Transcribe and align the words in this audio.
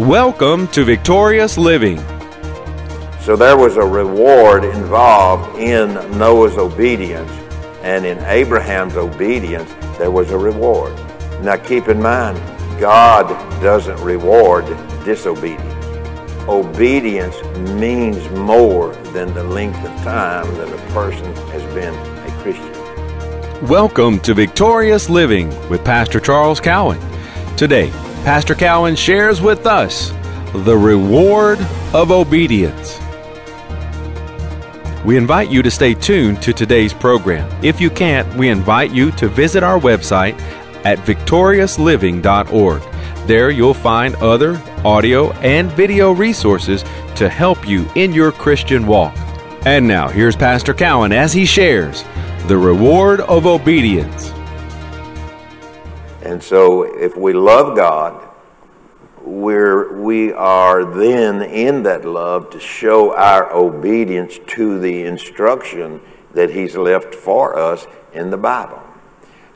Welcome 0.00 0.68
to 0.68 0.84
Victorious 0.84 1.56
Living. 1.56 1.96
So 3.22 3.34
there 3.34 3.56
was 3.56 3.78
a 3.78 3.82
reward 3.82 4.62
involved 4.62 5.58
in 5.58 5.94
Noah's 6.18 6.58
obedience, 6.58 7.30
and 7.80 8.04
in 8.04 8.18
Abraham's 8.26 8.98
obedience, 8.98 9.72
there 9.96 10.10
was 10.10 10.32
a 10.32 10.36
reward. 10.36 10.94
Now 11.42 11.56
keep 11.56 11.88
in 11.88 12.02
mind, 12.02 12.36
God 12.78 13.26
doesn't 13.62 13.98
reward 14.02 14.66
disobedience. 15.06 15.64
Obedience 16.46 17.42
means 17.70 18.28
more 18.32 18.94
than 19.14 19.32
the 19.32 19.44
length 19.44 19.82
of 19.82 19.96
time 20.02 20.44
that 20.56 20.68
a 20.68 20.92
person 20.92 21.24
has 21.52 21.62
been 21.72 21.94
a 21.94 22.42
Christian. 22.42 23.66
Welcome 23.66 24.20
to 24.20 24.34
Victorious 24.34 25.08
Living 25.08 25.48
with 25.70 25.82
Pastor 25.82 26.20
Charles 26.20 26.60
Cowan. 26.60 27.00
Today, 27.56 27.90
Pastor 28.26 28.56
Cowan 28.56 28.96
shares 28.96 29.40
with 29.40 29.66
us 29.66 30.10
the 30.52 30.76
reward 30.76 31.60
of 31.94 32.10
obedience. 32.10 32.98
We 35.04 35.16
invite 35.16 35.48
you 35.48 35.62
to 35.62 35.70
stay 35.70 35.94
tuned 35.94 36.42
to 36.42 36.52
today's 36.52 36.92
program. 36.92 37.48
If 37.62 37.80
you 37.80 37.88
can't, 37.88 38.26
we 38.34 38.48
invite 38.48 38.90
you 38.90 39.12
to 39.12 39.28
visit 39.28 39.62
our 39.62 39.78
website 39.78 40.36
at 40.84 40.98
victoriousliving.org. 41.06 42.82
There 43.28 43.50
you'll 43.50 43.74
find 43.74 44.16
other 44.16 44.60
audio 44.84 45.30
and 45.34 45.70
video 45.70 46.10
resources 46.10 46.82
to 47.14 47.28
help 47.28 47.68
you 47.68 47.88
in 47.94 48.12
your 48.12 48.32
Christian 48.32 48.88
walk. 48.88 49.16
And 49.64 49.86
now, 49.86 50.08
here's 50.08 50.34
Pastor 50.34 50.74
Cowan 50.74 51.12
as 51.12 51.32
he 51.32 51.46
shares 51.46 52.02
the 52.48 52.58
reward 52.58 53.20
of 53.20 53.46
obedience. 53.46 54.32
And 56.26 56.42
so, 56.42 56.82
if 56.82 57.16
we 57.16 57.34
love 57.34 57.76
God, 57.76 58.20
we're, 59.22 60.02
we 60.02 60.32
are 60.32 60.84
then 60.84 61.40
in 61.40 61.84
that 61.84 62.04
love 62.04 62.50
to 62.50 62.58
show 62.58 63.14
our 63.14 63.52
obedience 63.54 64.40
to 64.48 64.80
the 64.80 65.04
instruction 65.04 66.00
that 66.34 66.50
He's 66.50 66.76
left 66.76 67.14
for 67.14 67.56
us 67.56 67.86
in 68.12 68.30
the 68.30 68.36
Bible. 68.36 68.82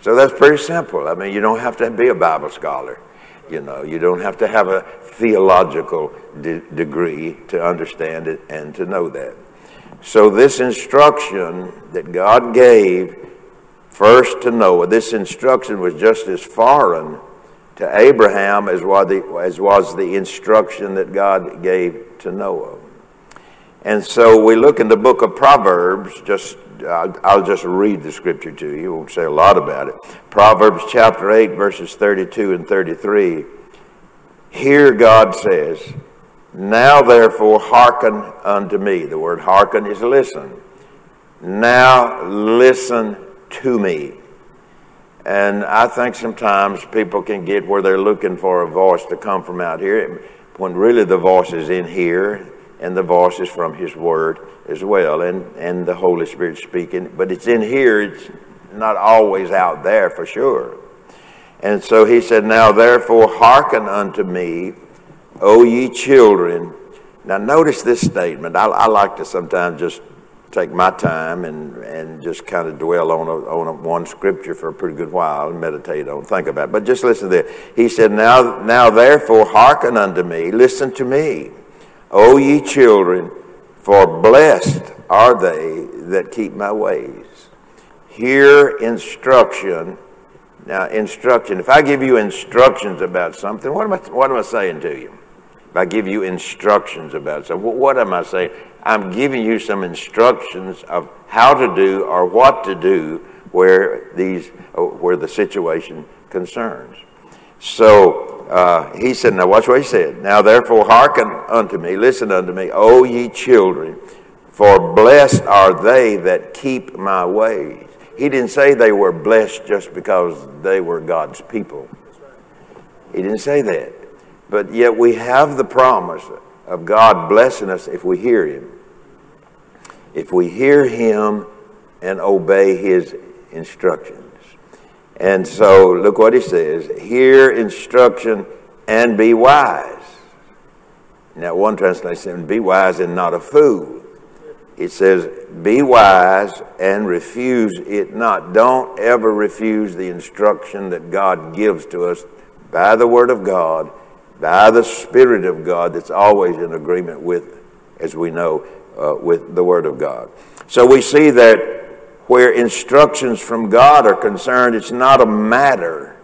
So 0.03 0.15
that's 0.15 0.33
pretty 0.33 0.63
simple. 0.63 1.09
I 1.09 1.15
mean, 1.15 1.35
you 1.35 1.41
don't 1.41 1.59
have 1.59 1.77
to 1.79 1.91
be 1.91 2.07
a 2.07 2.15
Bible 2.15 2.51
scholar. 2.51 3.01
You 3.51 3.63
know, 3.63 3.83
you 3.83 3.99
don't 3.99 4.21
have 4.21 4.39
to 4.39 4.47
have 4.47 4.69
a 4.69 4.83
theological 5.03 6.13
de- 6.41 6.61
degree 6.61 7.37
to 7.49 7.61
understand 7.61 8.29
it 8.29 8.43
and 8.49 8.73
to 8.77 8.87
know 8.87 9.09
that. 9.09 9.35
So, 10.03 10.31
this 10.31 10.61
instruction 10.61 11.73
that 11.93 12.13
God 12.13 12.55
gave 12.55 13.17
first 13.91 14.41
to 14.43 14.51
Noah. 14.51 14.87
This 14.87 15.13
instruction 15.13 15.81
was 15.81 15.95
just 15.95 16.27
as 16.27 16.43
foreign 16.43 17.19
to 17.77 17.99
Abraham 17.99 18.69
as 18.69 18.83
was 18.83 19.09
the, 19.09 19.23
as 19.43 19.61
was 19.61 19.95
the 19.97 20.15
instruction 20.15 20.95
that 20.95 21.13
God 21.13 21.63
gave 21.63 22.07
to 22.21 22.33
Noah. 22.33 22.79
And 23.83 24.05
so 24.05 24.45
we 24.45 24.57
look 24.57 24.81
in 24.81 24.89
the 24.89 24.97
book 24.97 25.23
of 25.23 25.37
Proverbs, 25.37 26.21
just 26.23 26.57
I'll, 26.83 27.15
I'll 27.25 27.45
just 27.45 27.65
read 27.65 28.03
the 28.03 28.13
scripture 28.13 28.53
to 28.53 28.77
you. 28.77 28.95
Won't 28.95 29.11
say 29.11 29.25
a 29.25 29.31
lot 29.31 29.57
about 29.57 29.89
it. 29.89 29.95
Proverbs 30.31 30.85
chapter 30.89 31.31
8, 31.31 31.53
verses 31.53 31.95
32 31.95 32.55
and 32.55 32.67
33. 32.67 33.45
Here 34.51 34.93
God 34.93 35.35
says, 35.35 35.93
Now 36.53 37.03
therefore 37.03 37.61
hearken 37.61 38.33
unto 38.45 38.79
me. 38.79 39.05
The 39.05 39.19
word 39.19 39.41
hearken 39.41 39.87
is 39.87 40.01
listen. 40.01 40.61
Now 41.41 42.25
listen 42.27 43.17
to 43.51 43.79
me. 43.79 44.15
And 45.27 45.65
I 45.65 45.87
think 45.87 46.15
sometimes 46.15 46.85
people 46.87 47.23
can 47.23 47.45
get 47.45 47.67
where 47.67 47.83
they're 47.83 48.01
looking 48.01 48.37
for 48.37 48.63
a 48.63 48.67
voice 48.67 49.05
to 49.07 49.17
come 49.17 49.45
from 49.45 49.61
out 49.61 49.81
here 49.81 50.23
when 50.57 50.75
really 50.75 51.05
the 51.05 51.19
voice 51.19 51.53
is 51.53 51.71
in 51.71 51.87
here 51.87 52.47
and 52.81 52.97
the 52.97 53.03
voice 53.03 53.39
is 53.41 53.49
from 53.49 53.75
His 53.75 53.95
Word 53.95 54.39
as 54.69 54.83
well 54.83 55.23
and, 55.23 55.45
and 55.57 55.87
the 55.87 55.95
Holy 55.95 56.27
Spirit 56.27 56.59
speaking. 56.59 57.13
But 57.17 57.31
it's 57.31 57.47
in 57.47 57.61
here, 57.61 58.01
it's 58.01 58.31
not 58.73 58.97
always 58.97 59.51
out 59.51 59.83
there 59.83 60.09
for 60.11 60.25
sure. 60.25 60.79
And 61.61 61.85
so 61.85 62.07
He 62.07 62.23
said, 62.23 62.45
Now 62.45 62.73
therefore 62.73 63.29
hearken 63.29 63.87
unto 63.87 64.25
me, 64.25 64.73
O 65.41 65.65
ye 65.65 65.91
children. 65.91 66.73
Now 67.25 67.37
notice 67.37 67.83
this 67.83 68.01
statement. 68.01 68.57
I, 68.57 68.67
I 68.67 68.87
like 68.87 69.17
to 69.17 69.27
sometimes 69.27 69.81
just 69.81 70.01
take 70.51 70.73
my 70.73 70.91
time 70.91 71.45
and, 71.45 71.77
and 71.77 72.23
just 72.23 72.47
kind 72.47 72.67
of 72.67 72.79
dwell 72.79 73.13
on, 73.13 73.29
a, 73.29 73.31
on 73.31 73.69
a, 73.69 73.73
one 73.73 74.05
scripture 74.05 74.55
for 74.55 74.71
a 74.71 74.73
pretty 74.73 74.97
good 74.97 75.13
while 75.13 75.49
and 75.49 75.61
meditate 75.61 76.09
on, 76.09 76.25
think 76.25 76.49
about 76.49 76.69
it. 76.69 76.73
But 76.73 76.85
just 76.85 77.05
listen 77.05 77.31
to 77.31 77.43
this. 77.43 77.73
He 77.77 77.89
said, 77.89 78.11
now, 78.11 78.61
now 78.63 78.91
therefore 78.91 79.47
hearken 79.47 79.97
unto 79.97 80.23
me, 80.23 80.51
listen 80.51 80.93
to 80.95 81.05
me, 81.05 81.51
O 82.11 82.37
ye 82.37 82.61
children, 82.61 83.31
for 83.79 84.21
blessed 84.21 84.93
are 85.09 85.41
they 85.41 85.87
that 86.07 86.33
keep 86.33 86.53
my 86.53 86.73
ways. 86.73 87.27
Hear 88.09 88.77
instruction. 88.79 89.97
Now, 90.67 90.89
instruction. 90.89 91.59
If 91.59 91.69
I 91.69 91.81
give 91.81 92.03
you 92.03 92.17
instructions 92.17 93.01
about 93.01 93.37
something, 93.37 93.73
what 93.73 93.85
am 93.85 93.93
I, 93.93 93.99
what 94.11 94.31
am 94.31 94.37
I 94.37 94.43
saying 94.43 94.81
to 94.81 94.99
you? 94.99 95.17
If 95.71 95.77
I 95.77 95.85
give 95.85 96.09
you 96.09 96.25
instructions 96.25 97.15
about 97.15 97.47
something, 97.47 97.79
what 97.79 97.97
am 97.97 98.13
I 98.13 98.25
saying? 98.25 98.51
I'm 98.83 99.13
giving 99.13 99.45
you 99.45 99.59
some 99.59 99.85
instructions 99.85 100.83
of 100.85 101.11
how 101.29 101.55
to 101.55 101.75
do 101.75 102.05
or 102.05 102.27
what 102.27 102.65
to 102.65 102.75
do 102.75 103.19
where 103.53 104.11
these 104.15 104.51
uh, 104.77 104.83
where 104.83 105.17
the 105.17 105.29
situation 105.29 106.05
concerns. 106.31 106.97
So 107.59 108.47
uh, 108.49 108.97
he 108.97 109.15
said, 109.15 109.35
now 109.35 109.47
watch 109.47 109.69
what 109.69 109.79
he 109.79 109.87
said. 109.87 110.23
Now 110.23 110.43
therefore 110.43 110.87
hearken 110.87 111.29
unto 111.49 111.79
me, 111.79 111.97
listen 111.97 112.33
unto 112.33 112.53
me, 112.53 112.71
O 112.73 113.05
ye 113.05 113.29
children, 113.29 113.97
for 114.51 114.95
blessed 114.95 115.43
are 115.43 115.83
they 115.83 116.17
that 116.17 116.55
keep 116.55 116.97
my 116.97 117.25
ways. 117.25 117.87
He 118.17 118.29
didn't 118.29 118.51
say 118.51 118.75
they 118.75 118.93
were 118.93 119.13
blessed 119.13 119.67
just 119.67 119.95
because 119.95 120.47
they 120.63 120.81
were 120.81 121.01
God's 121.01 121.41
people. 121.41 121.89
He 123.15 123.23
didn't 123.23 123.39
say 123.39 123.63
that. 123.63 123.93
But 124.51 124.75
yet 124.75 124.97
we 124.97 125.15
have 125.15 125.57
the 125.57 125.65
promise 125.65 126.25
of 126.71 126.85
God 126.85 127.29
blessing 127.29 127.69
us 127.69 127.89
if 127.89 128.05
we 128.05 128.17
hear 128.17 128.47
Him. 128.47 128.71
If 130.15 130.33
we 130.33 130.49
hear 130.49 130.87
Him 130.87 131.47
and 132.01 132.21
obey 132.21 132.77
His 132.77 133.15
instructions. 133.51 134.33
And 135.17 135.47
so, 135.47 135.93
look 135.93 136.17
what 136.17 136.33
He 136.33 136.41
says 136.41 136.89
hear 137.03 137.51
instruction 137.51 138.47
and 138.87 139.19
be 139.19 139.35
wise. 139.35 139.97
Now, 141.35 141.57
one 141.57 141.77
translation, 141.77 142.47
be 142.47 142.61
wise 142.61 143.01
and 143.01 143.15
not 143.15 143.35
a 143.35 143.41
fool. 143.41 144.03
It 144.77 144.93
says, 144.93 145.29
be 145.63 145.83
wise 145.83 146.63
and 146.79 147.07
refuse 147.07 147.79
it 147.81 148.15
not. 148.15 148.53
Don't 148.53 148.99
ever 148.99 149.33
refuse 149.33 149.95
the 149.95 150.09
instruction 150.09 150.91
that 150.91 151.11
God 151.11 151.55
gives 151.55 151.85
to 151.87 152.05
us 152.05 152.25
by 152.71 152.97
the 152.97 153.07
Word 153.07 153.31
of 153.31 153.45
God 153.45 153.91
by 154.41 154.71
the 154.71 154.83
Spirit 154.83 155.45
of 155.45 155.65
God 155.65 155.93
that's 155.93 156.11
always 156.11 156.57
in 156.57 156.73
agreement 156.73 157.21
with, 157.21 157.59
as 157.99 158.17
we 158.17 158.31
know, 158.31 158.67
uh, 158.99 159.15
with 159.23 159.55
the 159.55 159.63
Word 159.63 159.87
of 159.87 159.99
God. 159.99 160.31
So 160.67 160.87
we 160.87 161.03
see 161.03 161.31
that 161.31 161.59
where 162.27 162.53
instructions 162.53 163.41
from 163.41 163.71
God 163.71 164.07
are 164.07 164.15
concerned, 164.15 164.75
it's 164.75 164.93
not 164.93 165.21
a 165.21 165.27
matter 165.27 166.17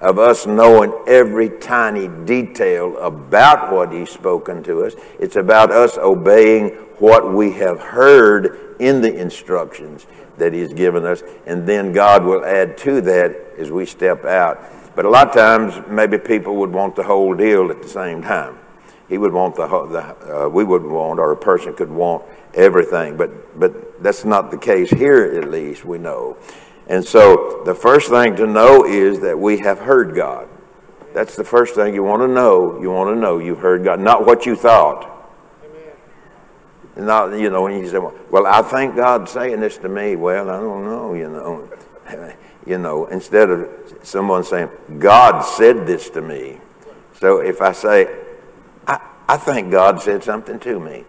of 0.00 0.18
us 0.18 0.46
knowing 0.46 0.92
every 1.06 1.50
tiny 1.50 2.08
detail 2.24 2.96
about 2.98 3.72
what 3.72 3.92
He's 3.92 4.10
spoken 4.10 4.62
to 4.64 4.84
us. 4.84 4.94
It's 5.18 5.36
about 5.36 5.70
us 5.70 5.98
obeying 5.98 6.70
what 6.98 7.32
we 7.32 7.52
have 7.52 7.78
heard 7.78 8.76
in 8.80 9.02
the 9.02 9.14
instructions 9.14 10.06
that 10.38 10.54
He's 10.54 10.72
given 10.72 11.04
us, 11.04 11.22
and 11.46 11.66
then 11.66 11.92
God 11.92 12.24
will 12.24 12.44
add 12.44 12.78
to 12.78 13.02
that 13.02 13.36
as 13.58 13.70
we 13.70 13.84
step 13.84 14.24
out 14.24 14.58
but 15.00 15.06
a 15.06 15.08
lot 15.08 15.28
of 15.28 15.32
times, 15.34 15.88
maybe 15.88 16.18
people 16.18 16.56
would 16.56 16.74
want 16.74 16.94
the 16.94 17.02
whole 17.02 17.34
deal 17.34 17.70
at 17.70 17.80
the 17.80 17.88
same 17.88 18.20
time. 18.20 18.58
He 19.08 19.16
would 19.16 19.32
want 19.32 19.56
the, 19.56 19.66
the 19.66 20.44
uh, 20.44 20.48
we 20.50 20.62
would 20.62 20.82
want, 20.82 21.18
or 21.18 21.32
a 21.32 21.36
person 21.38 21.72
could 21.72 21.88
want 21.88 22.22
everything. 22.52 23.16
But 23.16 23.58
but 23.58 24.02
that's 24.02 24.26
not 24.26 24.50
the 24.50 24.58
case 24.58 24.90
here. 24.90 25.40
At 25.40 25.50
least 25.50 25.86
we 25.86 25.96
know. 25.96 26.36
And 26.86 27.02
so 27.02 27.62
the 27.64 27.74
first 27.74 28.10
thing 28.10 28.36
to 28.36 28.46
know 28.46 28.84
is 28.84 29.20
that 29.20 29.38
we 29.38 29.60
have 29.60 29.78
heard 29.78 30.14
God. 30.14 30.46
That's 31.14 31.34
the 31.34 31.44
first 31.44 31.74
thing 31.74 31.94
you 31.94 32.02
want 32.02 32.20
to 32.20 32.28
know. 32.28 32.78
You 32.78 32.90
want 32.90 33.16
to 33.16 33.18
know 33.18 33.38
you've 33.38 33.60
heard 33.60 33.82
God, 33.82 34.00
not 34.00 34.26
what 34.26 34.44
you 34.44 34.54
thought. 34.54 35.10
Amen. 35.64 37.06
Not 37.06 37.38
you 37.38 37.48
know 37.48 37.62
when 37.62 37.72
you 37.72 37.88
say, 37.88 38.00
"Well, 38.30 38.46
I 38.46 38.60
think 38.60 38.96
God's 38.96 39.30
saying 39.30 39.60
this 39.60 39.78
to 39.78 39.88
me." 39.88 40.16
Well, 40.16 40.50
I 40.50 40.60
don't 40.60 40.84
know. 40.84 41.14
You 41.14 41.30
know. 41.30 42.34
you 42.66 42.78
know, 42.78 43.06
instead 43.06 43.50
of 43.50 43.68
someone 44.02 44.44
saying, 44.44 44.70
God 44.98 45.42
said 45.42 45.86
this 45.86 46.10
to 46.10 46.20
me. 46.20 46.58
So 47.18 47.38
if 47.38 47.60
I 47.60 47.72
say, 47.72 48.08
I, 48.86 49.00
I 49.28 49.36
think 49.36 49.70
God 49.70 50.00
said 50.00 50.24
something 50.24 50.58
to 50.60 50.80
me, 50.80 51.04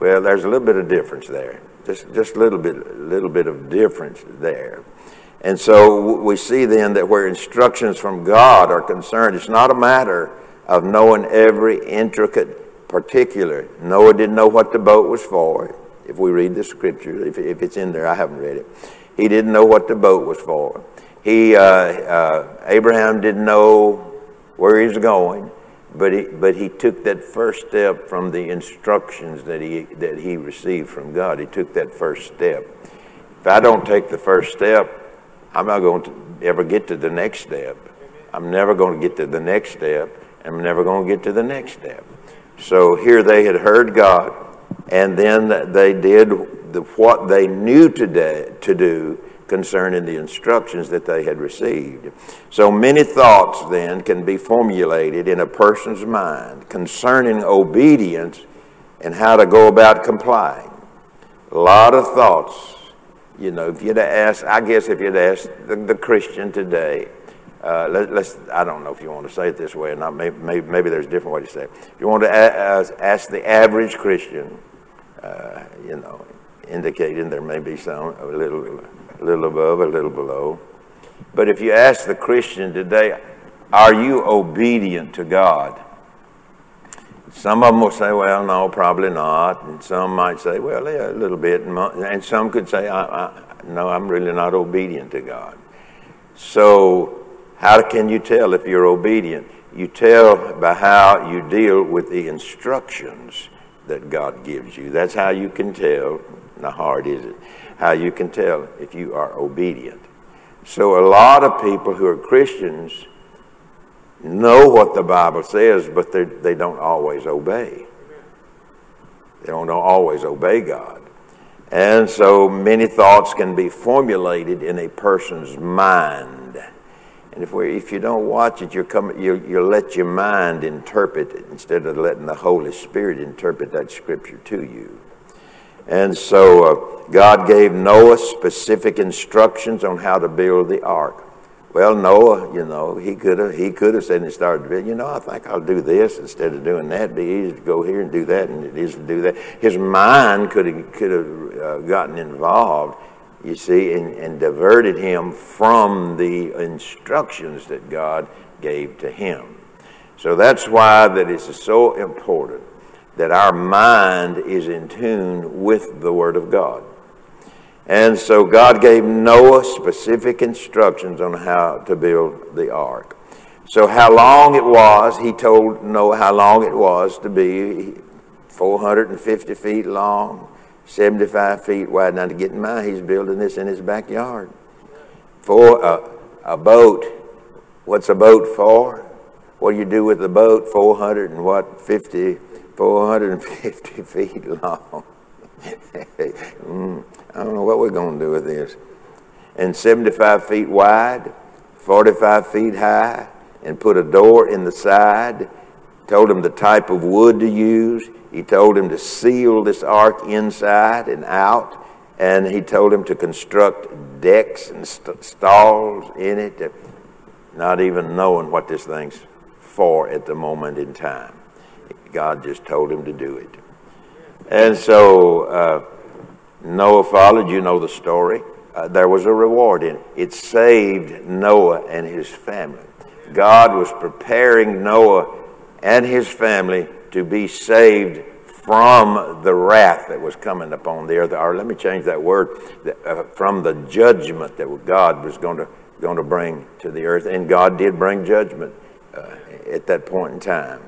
well, 0.00 0.20
there's 0.20 0.44
a 0.44 0.48
little 0.48 0.66
bit 0.66 0.76
of 0.76 0.88
difference 0.88 1.26
there. 1.26 1.60
Just, 1.86 2.12
just 2.14 2.36
a 2.36 2.38
little 2.38 2.58
bit, 2.58 2.98
little 2.98 3.28
bit 3.28 3.46
of 3.46 3.70
difference 3.70 4.22
there. 4.40 4.82
And 5.42 5.60
so 5.60 6.22
we 6.22 6.36
see 6.36 6.64
then 6.64 6.94
that 6.94 7.08
where 7.08 7.28
instructions 7.28 7.98
from 7.98 8.24
God 8.24 8.70
are 8.70 8.80
concerned, 8.80 9.36
it's 9.36 9.48
not 9.48 9.70
a 9.70 9.74
matter 9.74 10.30
of 10.66 10.84
knowing 10.84 11.26
every 11.26 11.86
intricate 11.86 12.88
particular. 12.88 13.68
Noah 13.82 14.14
didn't 14.14 14.34
know 14.34 14.48
what 14.48 14.72
the 14.72 14.78
boat 14.78 15.10
was 15.10 15.22
for. 15.22 15.76
If 16.06 16.16
we 16.18 16.30
read 16.30 16.54
the 16.54 16.64
scripture, 16.64 17.26
if, 17.26 17.38
if 17.38 17.62
it's 17.62 17.76
in 17.76 17.92
there, 17.92 18.06
I 18.06 18.14
haven't 18.14 18.38
read 18.38 18.56
it. 18.58 18.66
He 19.16 19.28
didn't 19.28 19.52
know 19.52 19.64
what 19.64 19.88
the 19.88 19.94
boat 19.94 20.26
was 20.26 20.38
for. 20.38 20.84
He, 21.22 21.56
uh, 21.56 21.62
uh, 21.62 22.64
Abraham 22.66 23.20
didn't 23.20 23.44
know 23.44 23.96
where 24.56 24.80
he 24.80 24.86
was 24.86 24.98
going, 24.98 25.50
but 25.94 26.12
he, 26.12 26.24
but 26.24 26.56
he 26.56 26.68
took 26.68 27.04
that 27.04 27.22
first 27.22 27.68
step 27.68 28.08
from 28.08 28.30
the 28.30 28.50
instructions 28.50 29.44
that 29.44 29.60
he, 29.60 29.82
that 29.94 30.18
he 30.18 30.36
received 30.36 30.88
from 30.88 31.12
God. 31.12 31.38
He 31.38 31.46
took 31.46 31.72
that 31.74 31.92
first 31.92 32.34
step. 32.34 32.66
If 33.40 33.46
I 33.46 33.60
don't 33.60 33.86
take 33.86 34.10
the 34.10 34.18
first 34.18 34.52
step, 34.52 34.90
I'm 35.54 35.66
not 35.66 35.80
going 35.80 36.02
to 36.04 36.46
ever 36.46 36.64
get 36.64 36.88
to 36.88 36.96
the 36.96 37.10
next 37.10 37.40
step. 37.40 37.76
I'm 38.32 38.50
never 38.50 38.74
going 38.74 39.00
to 39.00 39.08
get 39.08 39.16
to 39.18 39.26
the 39.26 39.40
next 39.40 39.70
step. 39.70 40.10
I'm 40.44 40.62
never 40.62 40.82
going 40.82 41.06
to 41.06 41.14
get 41.16 41.22
to 41.24 41.32
the 41.32 41.42
next 41.42 41.74
step. 41.74 42.04
So 42.58 42.96
here 42.96 43.22
they 43.22 43.44
had 43.44 43.56
heard 43.56 43.94
God, 43.94 44.34
and 44.88 45.16
then 45.16 45.72
they 45.72 45.92
did 45.92 46.30
the, 46.74 46.82
what 46.82 47.28
they 47.28 47.46
knew 47.46 47.88
today, 47.88 48.52
to 48.60 48.74
do 48.74 49.18
concerning 49.46 50.04
the 50.04 50.16
instructions 50.16 50.88
that 50.88 51.06
they 51.06 51.24
had 51.24 51.38
received. 51.38 52.10
So 52.50 52.70
many 52.70 53.04
thoughts 53.04 53.64
then 53.70 54.02
can 54.02 54.24
be 54.24 54.36
formulated 54.36 55.28
in 55.28 55.40
a 55.40 55.46
person's 55.46 56.04
mind 56.04 56.68
concerning 56.68 57.42
obedience 57.42 58.42
and 59.00 59.14
how 59.14 59.36
to 59.36 59.46
go 59.46 59.68
about 59.68 60.02
complying. 60.02 60.70
A 61.52 61.58
lot 61.58 61.94
of 61.94 62.06
thoughts. 62.14 62.74
You 63.38 63.50
know, 63.50 63.68
if 63.68 63.82
you'd 63.82 63.98
ask, 63.98 64.44
I 64.44 64.60
guess 64.60 64.88
if 64.88 65.00
you'd 65.00 65.16
ask 65.16 65.48
the, 65.66 65.76
the 65.76 65.94
Christian 65.94 66.52
today, 66.52 67.08
uh, 67.62 67.88
let, 67.88 68.12
us 68.12 68.36
I 68.52 68.62
don't 68.62 68.84
know 68.84 68.92
if 68.92 69.00
you 69.00 69.10
want 69.10 69.26
to 69.26 69.32
say 69.32 69.48
it 69.48 69.56
this 69.56 69.74
way 69.74 69.90
or 69.90 69.96
not. 69.96 70.14
Maybe, 70.14 70.36
maybe, 70.38 70.66
maybe 70.68 70.90
there's 70.90 71.06
a 71.06 71.10
different 71.10 71.34
way 71.34 71.40
to 71.42 71.48
say 71.48 71.62
it. 71.62 71.70
If 71.74 72.00
you 72.00 72.08
want 72.08 72.22
to 72.22 72.30
ask, 72.30 72.92
ask 72.98 73.28
the 73.28 73.46
average 73.48 73.96
Christian, 73.96 74.58
uh, 75.22 75.64
you 75.84 75.96
know, 75.96 76.24
indicating 76.68 77.30
there 77.30 77.40
may 77.40 77.58
be 77.58 77.76
some 77.76 78.14
a 78.18 78.26
little, 78.26 78.80
a 79.20 79.24
little 79.24 79.44
above, 79.46 79.80
a 79.80 79.86
little 79.86 80.10
below. 80.10 80.58
But 81.34 81.48
if 81.48 81.60
you 81.60 81.72
ask 81.72 82.06
the 82.06 82.14
Christian 82.14 82.72
today, 82.72 83.20
are 83.72 83.94
you 83.94 84.24
obedient 84.24 85.14
to 85.14 85.24
God? 85.24 85.80
Some 87.32 87.64
of 87.64 87.72
them 87.72 87.80
will 87.80 87.90
say, 87.90 88.12
well, 88.12 88.46
no, 88.46 88.68
probably 88.68 89.10
not. 89.10 89.64
And 89.64 89.82
some 89.82 90.14
might 90.14 90.38
say, 90.38 90.60
well, 90.60 90.84
yeah, 90.84 91.10
a 91.10 91.12
little 91.12 91.36
bit. 91.36 91.62
And 91.62 92.24
some 92.24 92.50
could 92.50 92.68
say, 92.68 92.86
I, 92.86 93.26
I, 93.26 93.42
no, 93.66 93.88
I'm 93.88 94.06
really 94.06 94.32
not 94.32 94.54
obedient 94.54 95.10
to 95.10 95.20
God. 95.20 95.58
So, 96.36 97.26
how 97.58 97.82
can 97.82 98.08
you 98.08 98.20
tell 98.20 98.54
if 98.54 98.66
you're 98.66 98.86
obedient? 98.86 99.48
You 99.74 99.88
tell 99.88 100.54
by 100.60 100.74
how 100.74 101.30
you 101.30 101.48
deal 101.48 101.82
with 101.82 102.10
the 102.10 102.28
instructions 102.28 103.48
that 103.88 104.10
God 104.10 104.44
gives 104.44 104.76
you. 104.76 104.90
That's 104.90 105.14
how 105.14 105.30
you 105.30 105.48
can 105.48 105.74
tell 105.74 106.20
now, 106.64 106.70
hard 106.70 107.06
is 107.06 107.24
it? 107.24 107.36
How 107.76 107.92
you 107.92 108.10
can 108.10 108.30
tell 108.30 108.68
if 108.80 108.94
you 108.94 109.14
are 109.14 109.32
obedient. 109.34 110.00
So, 110.64 110.98
a 110.98 111.04
lot 111.06 111.44
of 111.44 111.60
people 111.60 111.94
who 111.94 112.06
are 112.06 112.16
Christians 112.16 113.04
know 114.22 114.68
what 114.68 114.94
the 114.94 115.02
Bible 115.02 115.42
says, 115.42 115.90
but 115.94 116.10
they 116.12 116.54
don't 116.54 116.78
always 116.78 117.26
obey. 117.26 117.84
They 119.42 119.48
don't 119.48 119.68
always 119.68 120.24
obey 120.24 120.62
God. 120.62 121.02
And 121.70 122.08
so 122.08 122.48
many 122.48 122.86
thoughts 122.86 123.34
can 123.34 123.54
be 123.54 123.68
formulated 123.68 124.62
in 124.62 124.78
a 124.78 124.88
person's 124.88 125.58
mind. 125.58 126.56
And 127.32 127.42
if, 127.42 127.52
we, 127.52 127.76
if 127.76 127.92
you 127.92 127.98
don't 127.98 128.26
watch 128.26 128.62
it, 128.62 128.88
coming, 128.88 129.20
you, 129.20 129.34
you 129.46 129.60
let 129.60 129.96
your 129.96 130.06
mind 130.06 130.64
interpret 130.64 131.32
it 131.32 131.44
instead 131.50 131.84
of 131.84 131.98
letting 131.98 132.24
the 132.24 132.34
Holy 132.34 132.72
Spirit 132.72 133.18
interpret 133.18 133.72
that 133.72 133.90
scripture 133.90 134.38
to 134.44 134.62
you. 134.62 135.00
And 135.86 136.16
so 136.16 136.64
uh, 136.64 137.10
God 137.10 137.46
gave 137.46 137.72
Noah 137.72 138.18
specific 138.18 138.98
instructions 138.98 139.84
on 139.84 139.98
how 139.98 140.18
to 140.18 140.28
build 140.28 140.68
the 140.68 140.82
ark. 140.82 141.24
Well, 141.74 141.96
Noah, 141.96 142.54
you 142.54 142.64
know, 142.64 142.96
he 142.96 143.16
could 143.16 143.38
have 143.38 143.54
he 143.54 143.72
could 143.72 143.94
have 143.94 144.04
said 144.04 144.22
and 144.22 144.32
started 144.32 144.62
to 144.62 144.68
build. 144.68 144.86
You 144.86 144.94
know, 144.94 145.08
I 145.08 145.18
think 145.18 145.46
I'll 145.48 145.60
do 145.60 145.80
this 145.80 146.18
instead 146.18 146.54
of 146.54 146.62
doing 146.62 146.88
that. 146.90 147.02
It'd 147.02 147.16
be 147.16 147.24
easy 147.24 147.52
to 147.52 147.60
go 147.60 147.82
here 147.82 148.00
and 148.00 148.12
do 148.12 148.24
that, 148.26 148.48
and 148.48 148.64
it 148.64 148.76
is 148.76 148.94
to 148.94 149.04
do 149.04 149.22
that. 149.22 149.36
His 149.60 149.76
mind 149.76 150.52
could 150.52 150.66
have 150.66 150.92
could 150.92 151.10
have 151.10 151.60
uh, 151.60 151.78
gotten 151.80 152.16
involved, 152.16 152.96
you 153.42 153.56
see, 153.56 153.92
and, 153.94 154.14
and 154.14 154.38
diverted 154.38 154.96
him 154.96 155.32
from 155.32 156.16
the 156.16 156.52
instructions 156.62 157.66
that 157.66 157.90
God 157.90 158.28
gave 158.60 158.96
to 158.98 159.10
him. 159.10 159.58
So 160.16 160.36
that's 160.36 160.68
why 160.68 161.08
that 161.08 161.28
is 161.28 161.42
so 161.42 161.94
important 161.94 162.62
that 163.16 163.30
our 163.30 163.52
mind 163.52 164.38
is 164.38 164.68
in 164.68 164.88
tune 164.88 165.62
with 165.62 166.00
the 166.00 166.12
Word 166.12 166.36
of 166.36 166.50
God. 166.50 166.82
And 167.86 168.18
so 168.18 168.44
God 168.44 168.80
gave 168.80 169.04
Noah 169.04 169.64
specific 169.64 170.40
instructions 170.40 171.20
on 171.20 171.34
how 171.34 171.78
to 171.86 171.94
build 171.94 172.56
the 172.56 172.72
ark. 172.72 173.16
So, 173.66 173.86
how 173.86 174.14
long 174.14 174.54
it 174.54 174.64
was, 174.64 175.18
he 175.18 175.32
told 175.32 175.82
Noah 175.82 176.16
how 176.16 176.34
long 176.34 176.64
it 176.64 176.74
was 176.74 177.18
to 177.20 177.30
be 177.30 177.94
450 178.48 179.54
feet 179.54 179.86
long, 179.86 180.48
75 180.84 181.64
feet 181.64 181.90
wide. 181.90 182.14
Now, 182.14 182.26
to 182.26 182.34
get 182.34 182.52
in 182.52 182.60
mind, 182.60 182.86
he's 182.86 183.00
building 183.00 183.38
this 183.38 183.56
in 183.56 183.66
his 183.66 183.80
backyard. 183.80 184.50
For 185.40 185.82
a, 185.82 186.10
a 186.44 186.56
boat, 186.56 187.04
what's 187.86 188.10
a 188.10 188.14
boat 188.14 188.54
for? 188.54 188.98
What 189.58 189.72
do 189.72 189.78
you 189.78 189.86
do 189.86 190.04
with 190.04 190.18
the 190.18 190.28
boat? 190.28 190.68
400 190.68 191.30
and 191.30 191.44
what, 191.44 191.80
50 191.80 192.38
450 192.76 194.02
feet 194.02 194.46
long. 194.62 195.04
mm, 195.62 197.04
I 197.34 197.44
don't 197.44 197.54
know 197.54 197.62
what 197.62 197.78
we're 197.78 197.90
going 197.90 198.18
to 198.18 198.24
do 198.24 198.30
with 198.30 198.44
this. 198.44 198.76
And 199.56 199.74
75 199.74 200.46
feet 200.46 200.68
wide, 200.68 201.32
45 201.76 202.46
feet 202.48 202.74
high, 202.74 203.28
and 203.62 203.78
put 203.78 203.96
a 203.96 204.02
door 204.02 204.48
in 204.48 204.64
the 204.64 204.72
side. 204.72 205.48
Told 206.06 206.30
him 206.30 206.42
the 206.42 206.50
type 206.50 206.90
of 206.90 207.02
wood 207.02 207.40
to 207.40 207.48
use. 207.48 208.08
He 208.30 208.42
told 208.42 208.76
him 208.76 208.88
to 208.90 208.98
seal 208.98 209.62
this 209.62 209.82
ark 209.82 210.24
inside 210.26 211.08
and 211.08 211.24
out. 211.24 211.80
And 212.18 212.46
he 212.46 212.60
told 212.60 212.92
him 212.92 213.04
to 213.04 213.14
construct 213.14 214.20
decks 214.20 214.70
and 214.70 214.86
st- 214.86 215.24
stalls 215.24 216.16
in 216.16 216.38
it, 216.38 216.72
not 217.56 217.80
even 217.80 218.14
knowing 218.14 218.50
what 218.50 218.68
this 218.68 218.84
thing's 218.84 219.20
for 219.58 220.08
at 220.08 220.26
the 220.26 220.34
moment 220.34 220.78
in 220.78 220.94
time. 220.94 221.34
God 222.14 222.42
just 222.42 222.64
told 222.64 222.90
him 222.90 223.04
to 223.04 223.12
do 223.12 223.36
it. 223.36 223.50
And 224.48 224.76
so 224.76 225.42
uh, 225.42 225.84
Noah 226.64 227.04
followed. 227.04 227.50
You 227.50 227.60
know 227.60 227.78
the 227.78 227.88
story. 227.88 228.40
Uh, 228.74 228.88
there 228.88 229.08
was 229.08 229.26
a 229.26 229.32
reward 229.32 229.82
in 229.82 229.96
it. 229.96 230.02
It 230.16 230.32
saved 230.32 231.26
Noah 231.26 231.86
and 231.86 232.06
his 232.06 232.28
family. 232.28 232.82
God 233.32 233.74
was 233.74 233.92
preparing 233.92 234.82
Noah 234.82 235.42
and 235.82 236.06
his 236.06 236.28
family 236.28 236.88
to 237.10 237.24
be 237.24 237.46
saved 237.46 238.24
from 238.46 239.42
the 239.42 239.54
wrath 239.54 240.08
that 240.08 240.20
was 240.20 240.36
coming 240.36 240.72
upon 240.72 241.06
the 241.06 241.16
earth. 241.16 241.32
Or 241.32 241.54
let 241.54 241.66
me 241.66 241.74
change 241.74 242.04
that 242.06 242.22
word 242.22 242.48
uh, 243.04 243.24
from 243.24 243.62
the 243.62 243.74
judgment 243.90 244.56
that 244.56 244.86
God 244.86 245.24
was 245.24 245.36
going 245.36 245.58
to 245.58 245.68
going 246.00 246.16
to 246.16 246.22
bring 246.22 246.66
to 246.80 246.90
the 246.90 247.04
earth. 247.04 247.26
And 247.26 247.48
God 247.48 247.78
did 247.78 247.98
bring 247.98 248.24
judgment 248.24 248.74
uh, 249.14 249.36
at 249.70 249.86
that 249.86 250.06
point 250.06 250.34
in 250.34 250.40
time. 250.40 250.80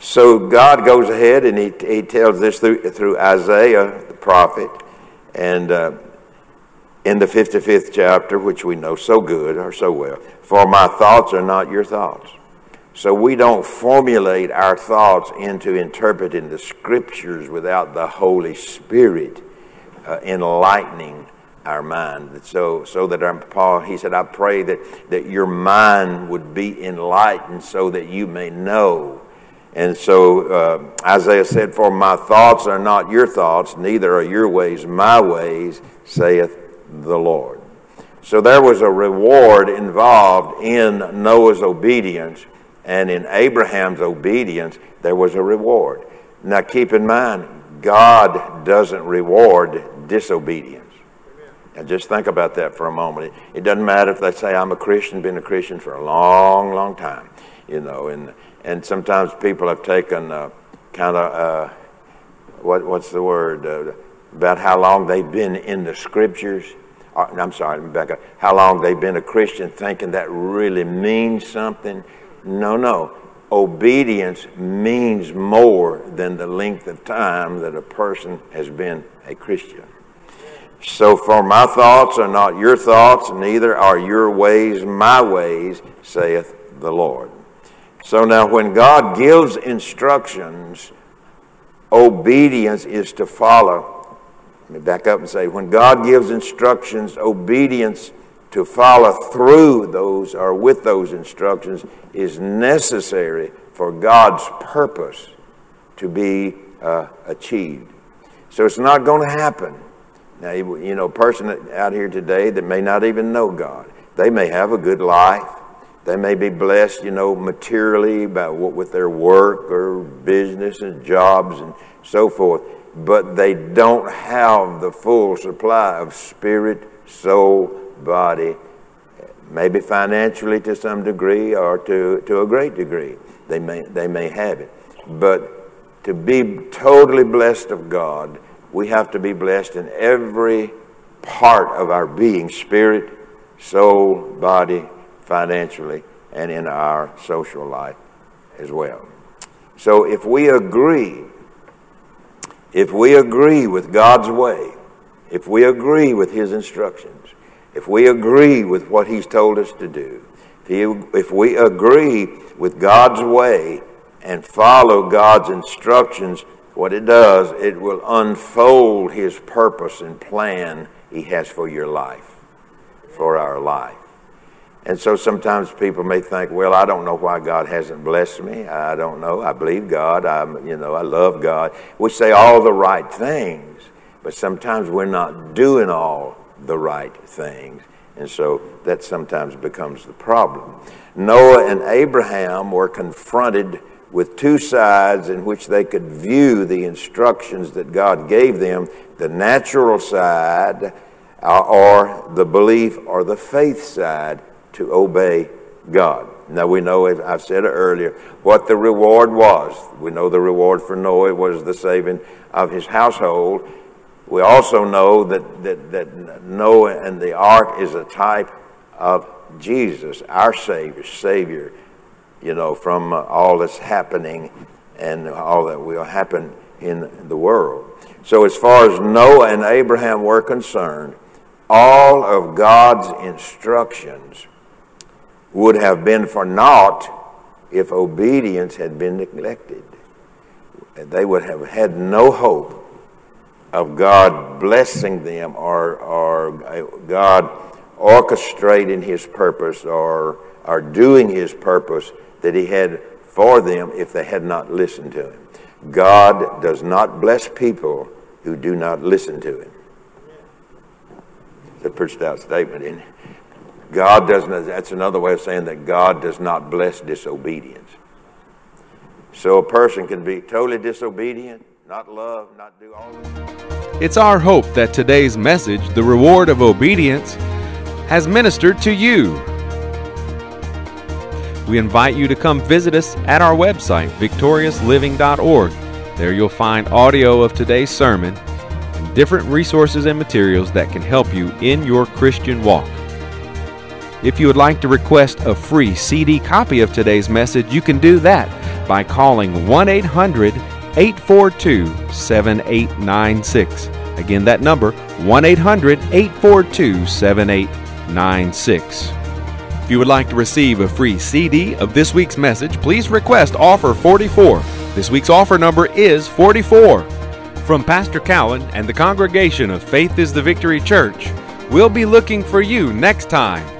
So 0.00 0.48
God 0.48 0.86
goes 0.86 1.10
ahead 1.10 1.44
and 1.44 1.58
he, 1.58 1.72
he 1.86 2.00
tells 2.00 2.40
this 2.40 2.58
through, 2.58 2.90
through 2.90 3.18
Isaiah, 3.18 4.02
the 4.08 4.14
prophet, 4.14 4.70
and 5.34 5.70
uh, 5.70 5.92
in 7.04 7.18
the 7.18 7.26
55th 7.26 7.92
chapter, 7.92 8.38
which 8.38 8.64
we 8.64 8.76
know 8.76 8.96
so 8.96 9.20
good 9.20 9.58
or 9.58 9.72
so 9.72 9.92
well, 9.92 10.16
for 10.40 10.66
my 10.66 10.88
thoughts 10.88 11.34
are 11.34 11.44
not 11.44 11.70
your 11.70 11.84
thoughts. 11.84 12.30
So 12.94 13.12
we 13.12 13.36
don't 13.36 13.64
formulate 13.64 14.50
our 14.50 14.76
thoughts 14.76 15.32
into 15.38 15.76
interpreting 15.76 16.48
the 16.48 16.58
scriptures 16.58 17.50
without 17.50 17.92
the 17.92 18.06
Holy 18.06 18.54
Spirit 18.54 19.42
uh, 20.06 20.18
enlightening 20.22 21.26
our 21.66 21.82
mind. 21.82 22.42
So, 22.42 22.84
so 22.84 23.06
that 23.06 23.22
our, 23.22 23.34
Paul, 23.34 23.80
he 23.80 23.98
said, 23.98 24.14
I 24.14 24.22
pray 24.22 24.62
that, 24.62 25.10
that 25.10 25.26
your 25.26 25.46
mind 25.46 26.30
would 26.30 26.54
be 26.54 26.82
enlightened 26.84 27.62
so 27.62 27.90
that 27.90 28.08
you 28.08 28.26
may 28.26 28.48
know 28.48 29.20
and 29.74 29.96
so 29.96 30.48
uh, 30.48 31.06
Isaiah 31.06 31.44
said, 31.44 31.74
For 31.74 31.90
my 31.90 32.16
thoughts 32.16 32.66
are 32.66 32.78
not 32.78 33.10
your 33.10 33.26
thoughts, 33.26 33.76
neither 33.76 34.12
are 34.14 34.22
your 34.22 34.48
ways 34.48 34.84
my 34.84 35.20
ways, 35.20 35.80
saith 36.04 36.58
the 36.90 37.16
Lord. 37.16 37.60
So 38.22 38.40
there 38.40 38.62
was 38.62 38.80
a 38.80 38.90
reward 38.90 39.68
involved 39.68 40.62
in 40.62 41.22
Noah's 41.22 41.62
obedience, 41.62 42.44
and 42.84 43.10
in 43.10 43.26
Abraham's 43.26 44.00
obedience, 44.00 44.78
there 45.02 45.16
was 45.16 45.34
a 45.34 45.42
reward. 45.42 46.02
Now 46.42 46.62
keep 46.62 46.92
in 46.92 47.06
mind, 47.06 47.46
God 47.80 48.64
doesn't 48.64 49.04
reward 49.04 50.08
disobedience. 50.08 50.80
And 51.76 51.88
just 51.88 52.08
think 52.08 52.26
about 52.26 52.56
that 52.56 52.76
for 52.76 52.88
a 52.88 52.92
moment. 52.92 53.32
It 53.54 53.62
doesn't 53.62 53.84
matter 53.84 54.10
if 54.10 54.20
they 54.20 54.32
say, 54.32 54.54
I'm 54.54 54.72
a 54.72 54.76
Christian, 54.76 55.22
been 55.22 55.38
a 55.38 55.42
Christian 55.42 55.78
for 55.78 55.94
a 55.94 56.04
long, 56.04 56.74
long 56.74 56.96
time, 56.96 57.30
you 57.70 57.80
know, 57.80 58.08
and 58.08 58.34
and 58.64 58.84
sometimes 58.84 59.32
people 59.40 59.68
have 59.68 59.82
taken 59.82 60.30
uh, 60.30 60.50
kind 60.92 61.16
of 61.16 61.32
uh, 61.32 61.72
what 62.62 62.84
what's 62.84 63.10
the 63.10 63.22
word 63.22 63.64
uh, 63.64 63.92
about 64.32 64.58
how 64.58 64.78
long 64.78 65.06
they've 65.06 65.30
been 65.30 65.56
in 65.56 65.84
the 65.84 65.94
scriptures. 65.94 66.64
Uh, 67.14 67.26
I'm 67.38 67.52
sorry, 67.52 67.80
Rebecca. 67.80 68.18
How 68.38 68.54
long 68.54 68.80
they've 68.80 69.00
been 69.00 69.16
a 69.16 69.22
Christian, 69.22 69.70
thinking 69.70 70.10
that 70.12 70.30
really 70.30 70.84
means 70.84 71.46
something. 71.46 72.04
No, 72.44 72.76
no. 72.76 73.16
Obedience 73.52 74.46
means 74.56 75.32
more 75.32 76.02
than 76.14 76.36
the 76.36 76.46
length 76.46 76.86
of 76.86 77.04
time 77.04 77.58
that 77.60 77.74
a 77.74 77.82
person 77.82 78.38
has 78.52 78.70
been 78.70 79.04
a 79.26 79.34
Christian. 79.34 79.84
So, 80.82 81.16
for 81.16 81.42
my 81.42 81.66
thoughts 81.66 82.16
are 82.18 82.28
not 82.28 82.56
your 82.56 82.76
thoughts, 82.76 83.30
neither 83.30 83.76
are 83.76 83.98
your 83.98 84.30
ways 84.30 84.84
my 84.84 85.20
ways, 85.20 85.82
saith 86.02 86.80
the 86.80 86.92
Lord. 86.92 87.30
So, 88.02 88.24
now 88.24 88.46
when 88.46 88.74
God 88.74 89.16
gives 89.16 89.56
instructions, 89.56 90.92
obedience 91.92 92.84
is 92.84 93.12
to 93.14 93.26
follow. 93.26 94.16
Let 94.62 94.70
me 94.70 94.78
back 94.80 95.06
up 95.06 95.20
and 95.20 95.28
say 95.28 95.48
when 95.48 95.70
God 95.70 96.04
gives 96.04 96.30
instructions, 96.30 97.16
obedience 97.16 98.12
to 98.52 98.64
follow 98.64 99.12
through 99.30 99.92
those 99.92 100.34
or 100.34 100.54
with 100.54 100.82
those 100.82 101.12
instructions 101.12 101.84
is 102.12 102.38
necessary 102.38 103.52
for 103.74 103.92
God's 103.92 104.44
purpose 104.60 105.28
to 105.98 106.08
be 106.08 106.54
uh, 106.82 107.08
achieved. 107.26 107.92
So, 108.50 108.66
it's 108.66 108.78
not 108.78 109.04
going 109.04 109.28
to 109.28 109.34
happen 109.34 109.74
now, 110.40 110.52
you 110.52 110.94
know, 110.94 111.04
a 111.04 111.10
person 111.10 111.68
out 111.72 111.92
here 111.92 112.08
today 112.08 112.50
that 112.50 112.64
may 112.64 112.80
not 112.80 113.04
even 113.04 113.32
know 113.32 113.50
God, 113.50 113.90
they 114.16 114.30
may 114.30 114.48
have 114.48 114.72
a 114.72 114.78
good 114.78 115.00
life. 115.00 115.48
They 116.04 116.16
may 116.16 116.34
be 116.34 116.48
blessed, 116.48 117.04
you 117.04 117.10
know, 117.10 117.34
materially 117.34 118.24
about 118.24 118.54
what, 118.54 118.72
with 118.72 118.92
their 118.92 119.10
work 119.10 119.70
or 119.70 120.00
business 120.00 120.80
and 120.80 121.04
jobs 121.04 121.60
and 121.60 121.74
so 122.02 122.30
forth, 122.30 122.62
but 122.96 123.36
they 123.36 123.54
don't 123.54 124.10
have 124.10 124.80
the 124.80 124.90
full 124.90 125.36
supply 125.36 125.98
of 125.98 126.14
spirit, 126.14 126.88
soul, 127.06 127.66
body, 128.02 128.56
maybe 129.50 129.80
financially 129.80 130.60
to 130.60 130.74
some 130.74 131.04
degree 131.04 131.54
or 131.54 131.78
to, 131.78 132.22
to 132.26 132.40
a 132.40 132.46
great 132.46 132.74
degree. 132.74 133.16
They 133.48 133.58
may, 133.58 133.82
they 133.82 134.06
may 134.06 134.28
have 134.28 134.60
it. 134.60 134.72
But 135.06 136.04
to 136.04 136.14
be 136.14 136.68
totally 136.70 137.24
blessed 137.24 137.70
of 137.70 137.90
God, 137.90 138.38
we 138.72 138.88
have 138.88 139.10
to 139.10 139.18
be 139.18 139.32
blessed 139.32 139.76
in 139.76 139.90
every 139.90 140.72
part 141.20 141.68
of 141.80 141.90
our 141.90 142.06
being 142.06 142.48
spirit, 142.48 143.12
soul, 143.58 144.22
body, 144.40 144.88
financially, 145.30 146.02
and 146.32 146.50
in 146.50 146.66
our 146.66 147.08
social 147.24 147.64
life 147.64 147.94
as 148.58 148.72
well. 148.72 149.06
So 149.76 150.04
if 150.04 150.24
we 150.24 150.48
agree, 150.48 151.20
if 152.72 152.92
we 152.92 153.14
agree 153.14 153.68
with 153.68 153.92
God's 153.92 154.28
way, 154.28 154.72
if 155.30 155.46
we 155.46 155.62
agree 155.62 156.12
with 156.14 156.32
His 156.32 156.50
instructions, 156.50 157.28
if 157.74 157.86
we 157.86 158.08
agree 158.08 158.64
with 158.64 158.88
what 158.88 159.06
He's 159.06 159.24
told 159.24 159.56
us 159.56 159.70
to 159.78 159.86
do, 159.86 160.26
if 160.68 161.30
we 161.30 161.56
agree 161.56 162.26
with 162.58 162.80
God's 162.80 163.22
way 163.22 163.82
and 164.22 164.44
follow 164.44 165.08
God's 165.08 165.48
instructions, 165.48 166.40
what 166.74 166.92
it 166.92 167.06
does, 167.06 167.52
it 167.52 167.80
will 167.80 168.02
unfold 168.04 169.12
His 169.12 169.38
purpose 169.38 170.00
and 170.00 170.20
plan 170.20 170.88
He 171.08 171.22
has 171.22 171.48
for 171.48 171.68
your 171.68 171.86
life, 171.86 172.34
for 173.16 173.38
our 173.38 173.60
life. 173.60 173.94
And 174.86 174.98
so 174.98 175.14
sometimes 175.14 175.70
people 175.72 176.04
may 176.04 176.20
think, 176.20 176.50
well, 176.50 176.72
I 176.72 176.86
don't 176.86 177.04
know 177.04 177.14
why 177.14 177.38
God 177.38 177.68
hasn't 177.68 178.02
blessed 178.02 178.42
me. 178.42 178.66
I 178.66 178.94
don't 178.94 179.20
know. 179.20 179.42
I 179.42 179.52
believe 179.52 179.88
God. 179.88 180.24
I, 180.24 180.44
you 180.64 180.76
know, 180.76 180.94
I 180.94 181.02
love 181.02 181.42
God. 181.42 181.72
We 181.98 182.08
say 182.10 182.32
all 182.32 182.62
the 182.62 182.72
right 182.72 183.10
things, 183.12 183.82
but 184.22 184.32
sometimes 184.32 184.88
we're 184.88 185.04
not 185.04 185.54
doing 185.54 185.90
all 185.90 186.36
the 186.62 186.78
right 186.78 187.14
things. 187.28 187.82
And 188.16 188.28
so 188.28 188.60
that 188.84 189.04
sometimes 189.04 189.54
becomes 189.54 190.06
the 190.06 190.12
problem. 190.14 190.74
Noah 191.14 191.70
and 191.70 191.82
Abraham 191.82 192.72
were 192.72 192.88
confronted 192.88 193.80
with 194.10 194.36
two 194.36 194.58
sides 194.58 195.28
in 195.28 195.44
which 195.44 195.66
they 195.66 195.84
could 195.84 196.06
view 196.06 196.64
the 196.64 196.84
instructions 196.84 197.70
that 197.72 197.92
God 197.92 198.28
gave 198.28 198.58
them 198.58 198.88
the 199.18 199.28
natural 199.28 199.98
side, 199.98 200.94
uh, 201.42 201.60
or 201.60 202.30
the 202.34 202.44
belief 202.44 202.98
or 203.06 203.24
the 203.24 203.36
faith 203.36 203.84
side 203.84 204.40
to 204.74 204.92
obey 204.92 205.48
God. 205.90 206.28
Now 206.48 206.66
we 206.66 206.80
know, 206.80 207.06
as 207.06 207.20
I've 207.20 207.42
said 207.42 207.64
it 207.64 207.68
earlier, 207.68 208.10
what 208.42 208.66
the 208.66 208.76
reward 208.76 209.32
was. 209.32 209.76
We 210.00 210.10
know 210.10 210.28
the 210.28 210.40
reward 210.40 210.82
for 210.82 210.96
Noah 210.96 211.34
was 211.34 211.64
the 211.64 211.74
saving 211.74 212.20
of 212.52 212.70
his 212.70 212.86
household. 212.86 213.68
We 214.26 214.42
also 214.42 214.84
know 214.84 215.24
that, 215.24 215.62
that, 215.62 215.90
that 215.92 216.42
Noah 216.44 217.04
and 217.04 217.20
the 217.20 217.32
ark 217.32 217.80
is 217.80 217.94
a 217.94 218.04
type 218.04 218.50
of 218.98 219.26
Jesus, 219.58 220.22
our 220.22 220.54
Savior, 220.54 221.04
Savior 221.04 221.72
you 222.42 222.54
know, 222.54 222.74
from 222.74 223.12
uh, 223.12 223.22
all 223.22 223.58
that's 223.58 223.78
happening 223.78 224.50
and 224.98 225.28
all 225.28 225.66
that 225.66 225.78
will 225.78 226.04
happen 226.04 226.52
in 226.80 227.28
the 227.28 227.36
world. 227.36 227.86
So, 228.24 228.44
as 228.44 228.56
far 228.56 228.90
as 228.90 229.00
Noah 229.00 229.52
and 229.52 229.62
Abraham 229.62 230.22
were 230.22 230.42
concerned, 230.42 231.14
all 231.68 232.24
of 232.24 232.54
God's 232.54 233.08
instructions 233.26 234.46
would 235.52 235.76
have 235.76 236.04
been 236.04 236.26
for 236.26 236.44
naught 236.44 237.08
if 237.70 237.92
obedience 237.92 238.76
had 238.76 238.98
been 238.98 239.16
neglected. 239.16 239.82
They 240.94 241.24
would 241.24 241.44
have 241.44 241.66
had 241.68 241.96
no 241.96 242.30
hope 242.30 242.76
of 243.72 243.96
God 243.96 244.60
blessing 244.60 245.24
them 245.24 245.56
or, 245.56 245.96
or 245.96 246.64
uh, 246.66 246.84
God 247.06 247.48
orchestrating 247.98 249.02
His 249.02 249.26
purpose 249.26 249.84
or, 249.84 250.38
or 250.64 250.80
doing 250.80 251.28
His 251.28 251.54
purpose 251.54 252.10
that 252.40 252.54
he 252.54 252.66
had 252.66 253.00
for 253.24 253.60
them 253.60 253.90
if 253.94 254.12
they 254.12 254.24
had 254.24 254.42
not 254.42 254.72
listened 254.72 255.12
to 255.12 255.30
him. 255.30 255.48
God 255.90 256.62
does 256.62 256.82
not 256.82 257.20
bless 257.20 257.48
people 257.48 258.08
who 258.42 258.56
do 258.56 258.74
not 258.74 259.02
listen 259.02 259.40
to 259.40 259.60
him. 259.62 259.70
It's 261.76 261.86
a 261.86 261.90
pretty 261.90 262.14
stout 262.14 262.40
statement, 262.40 262.82
isn't 262.82 262.98
it? 262.98 263.06
God 263.92 264.28
doesn't, 264.28 264.66
that's 264.66 264.92
another 264.92 265.18
way 265.18 265.32
of 265.32 265.40
saying 265.40 265.64
that 265.64 265.84
God 265.84 266.22
does 266.22 266.40
not 266.40 266.70
bless 266.70 267.00
disobedience. 267.00 267.90
So 269.32 269.58
a 269.58 269.62
person 269.62 270.06
can 270.06 270.24
be 270.24 270.40
totally 270.40 270.78
disobedient, 270.78 271.64
not 271.88 272.12
love, 272.12 272.48
not 272.56 272.78
do 272.78 272.94
all 272.94 273.12
this. 273.12 274.02
It's 274.02 274.16
our 274.16 274.38
hope 274.38 274.66
that 274.74 274.94
today's 274.94 275.36
message, 275.36 275.86
The 275.94 276.02
Reward 276.02 276.48
of 276.48 276.62
Obedience, 276.62 277.34
has 278.08 278.26
ministered 278.26 278.80
to 278.82 278.92
you 278.92 279.40
we 281.70 281.78
invite 281.78 282.16
you 282.16 282.26
to 282.26 282.34
come 282.34 282.60
visit 282.60 282.96
us 282.96 283.14
at 283.28 283.40
our 283.40 283.54
website, 283.54 284.08
victoriousliving.org. 284.18 285.70
There 286.16 286.32
you'll 286.32 286.48
find 286.48 286.88
audio 286.88 287.42
of 287.42 287.54
today's 287.54 287.90
sermon 287.90 288.34
and 288.36 289.14
different 289.14 289.46
resources 289.46 290.06
and 290.06 290.18
materials 290.18 290.72
that 290.72 290.90
can 290.90 291.00
help 291.00 291.32
you 291.32 291.52
in 291.60 291.84
your 291.84 292.06
Christian 292.06 292.64
walk. 292.64 292.88
If 294.22 294.38
you 294.38 294.48
would 294.48 294.56
like 294.56 294.82
to 294.82 294.88
request 294.88 295.40
a 295.40 295.54
free 295.54 295.94
CD 295.94 296.38
copy 296.38 296.80
of 296.80 296.92
today's 296.92 297.30
message, 297.30 297.72
you 297.72 297.80
can 297.80 297.98
do 297.98 298.18
that 298.18 298.50
by 298.86 299.02
calling 299.02 299.66
1 299.66 299.88
800 299.88 300.52
842 300.96 301.86
7896. 302.12 303.86
Again, 304.18 304.44
that 304.44 304.60
number 304.60 304.92
1 304.92 305.44
800 305.46 305.98
842 306.12 307.06
7896. 307.06 309.12
If 309.84 309.90
you 309.90 309.98
would 309.98 310.06
like 310.06 310.28
to 310.28 310.36
receive 310.36 310.80
a 310.80 310.88
free 310.88 311.18
CD 311.18 311.74
of 311.76 311.94
this 311.94 312.12
week's 312.12 312.36
message, 312.36 312.78
please 312.82 313.08
request 313.08 313.56
offer 313.56 313.94
44. 313.94 314.60
This 314.94 315.10
week's 315.10 315.30
offer 315.30 315.56
number 315.56 315.86
is 315.92 316.28
44. 316.28 317.08
From 317.64 317.82
Pastor 317.82 318.20
Cowan 318.20 318.60
and 318.74 318.86
the 318.86 318.92
congregation 318.92 319.70
of 319.70 319.82
Faith 319.82 320.18
is 320.18 320.34
the 320.34 320.42
Victory 320.42 320.80
Church, 320.80 321.30
we'll 321.70 321.88
be 321.88 322.04
looking 322.04 322.44
for 322.44 322.60
you 322.60 322.92
next 322.92 323.30
time 323.30 323.79